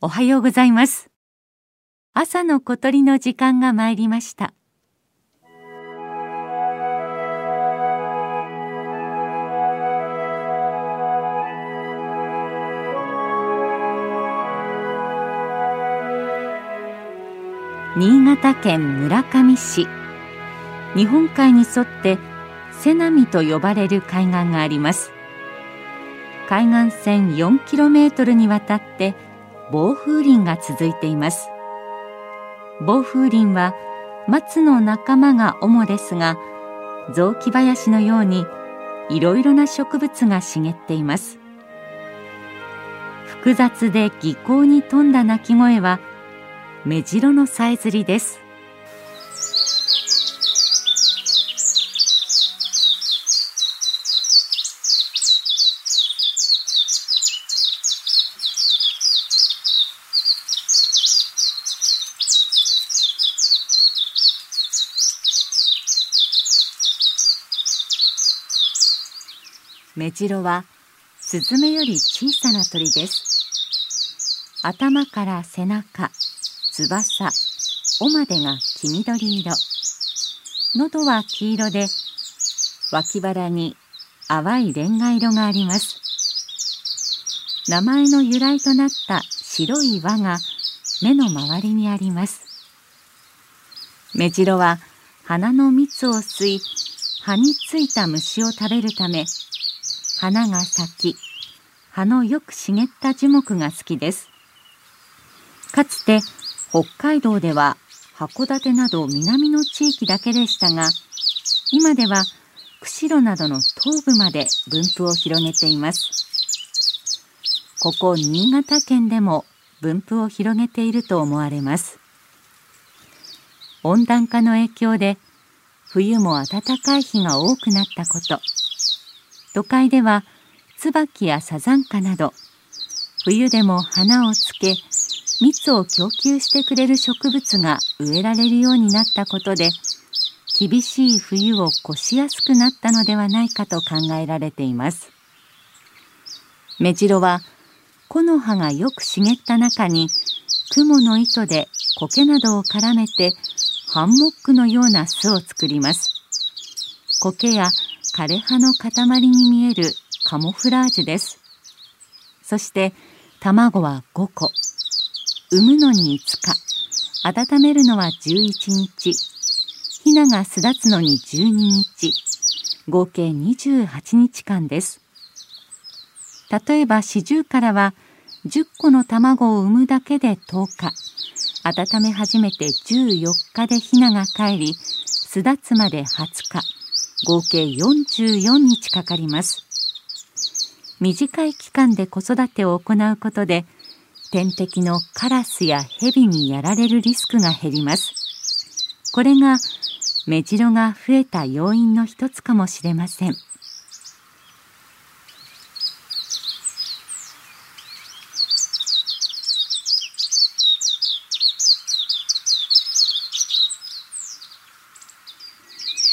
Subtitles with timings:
[0.00, 1.10] おはようございます。
[2.14, 4.54] 朝の小鳥の時間が参りました。
[17.96, 19.88] 新潟県村上市。
[20.94, 22.18] 日本海に沿って
[22.70, 25.10] 瀬波と呼ばれる海岸があります。
[26.48, 29.16] 海岸線 4km にわたって
[29.70, 31.48] 暴風林が続いています。
[32.80, 33.74] 暴風林は
[34.26, 36.36] 松の仲間が主ですが
[37.12, 38.46] 雑木林のように
[39.10, 41.38] いろいろな植物が茂っています。
[43.26, 46.00] 複雑で技巧に富んだ鳴き声は
[46.84, 48.40] 目白のさえずりです。
[69.96, 70.64] メジロは
[71.20, 74.60] スズメより小さな鳥です。
[74.62, 76.10] 頭から背中
[76.72, 77.30] 翼
[78.00, 79.52] 尾までが黄緑色。
[80.74, 81.86] 喉は黄色で
[82.92, 83.76] 脇腹に
[84.28, 86.00] 淡いレンガ色があります。
[87.68, 90.38] 名前の由来となった白い輪が
[91.02, 92.42] 目の周りにあります。
[94.14, 94.78] メジロは
[95.24, 96.60] 花の蜜を吸い
[97.22, 99.24] 葉についた虫を食べるため
[100.20, 101.16] 花が咲き
[101.92, 104.28] 葉のよく茂った樹木が好きです。
[105.70, 106.18] かつて
[106.70, 107.76] 北海道では
[108.16, 110.88] 函館など南の地域だけでしたが
[111.70, 112.24] 今では
[112.80, 116.10] 釧路などの東部まで分布を広げています。
[117.80, 119.44] ここ新潟県でも
[119.80, 122.00] 分布を広げていると思われます。
[123.84, 125.16] 温暖化の影響で
[125.86, 128.40] 冬も暖かい日が多くなったこと。
[129.54, 130.24] 都会では
[130.76, 132.32] 椿やサザンカなど
[133.24, 134.74] 冬でも花をつけ
[135.40, 139.70] 蜜を供給してくれる植物が植えられるようになったことで
[140.58, 145.12] 厳しい冬を越しやすくなったのではないかと考えられています。
[146.80, 147.40] メジロは
[148.08, 150.08] 木の葉がよく茂った中に
[150.70, 153.32] 雲の糸で苔などを絡めて
[153.92, 156.10] ハンモックのような巣を作ります。
[157.20, 157.70] 苔や
[158.18, 159.92] 枯葉の塊に見える
[160.24, 161.38] カモフラージュです。
[162.42, 162.92] そして
[163.38, 164.50] 卵は5個、
[165.52, 166.36] 産むのに5
[167.22, 169.12] 日、温めるのは11日、
[170.02, 172.12] ヒナが巣立つのに12日、
[172.88, 175.00] 合計28日間です。
[176.66, 177.94] 例えばシジュウカラは
[178.46, 180.92] 10個の卵を産むだけで10日、
[181.62, 186.78] 温め始めて14日でヒナが帰り、巣立つまで20日、
[187.26, 189.64] 合計44日かかります。
[191.00, 193.64] 短い期間で子育てを行うことで
[194.30, 198.12] 天敵のカラスやヘビにやられるリスクが減ります。
[199.12, 199.58] これが
[200.26, 203.36] メジロが増えた要因の一つかもしれません。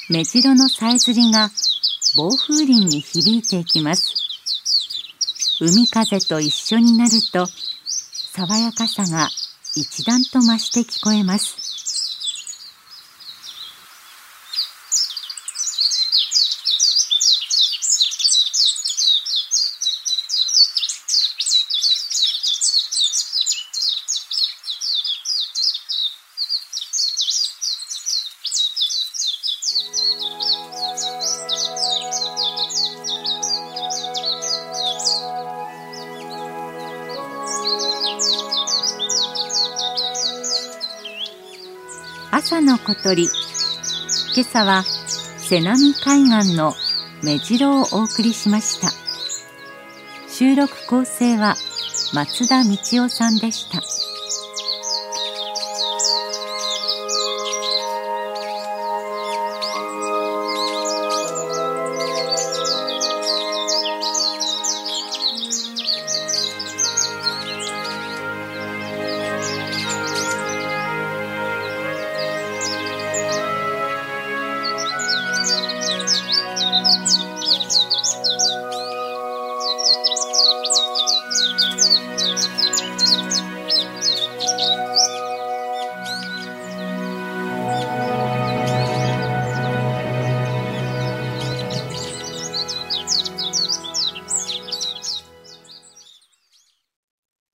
[0.07, 1.49] 目白のさえずりが
[2.15, 4.13] 暴風林に響いていきます。
[5.59, 9.29] 海風と一緒になると爽やかさが
[9.75, 11.64] 一段と増して聞こえます。
[42.31, 44.83] 朝の小鳥今朝は
[45.37, 46.73] 瀬波海岸の
[47.23, 48.89] 目白をお送りしました
[50.29, 51.55] 収録構成は
[52.13, 53.81] 松田道夫さんでした。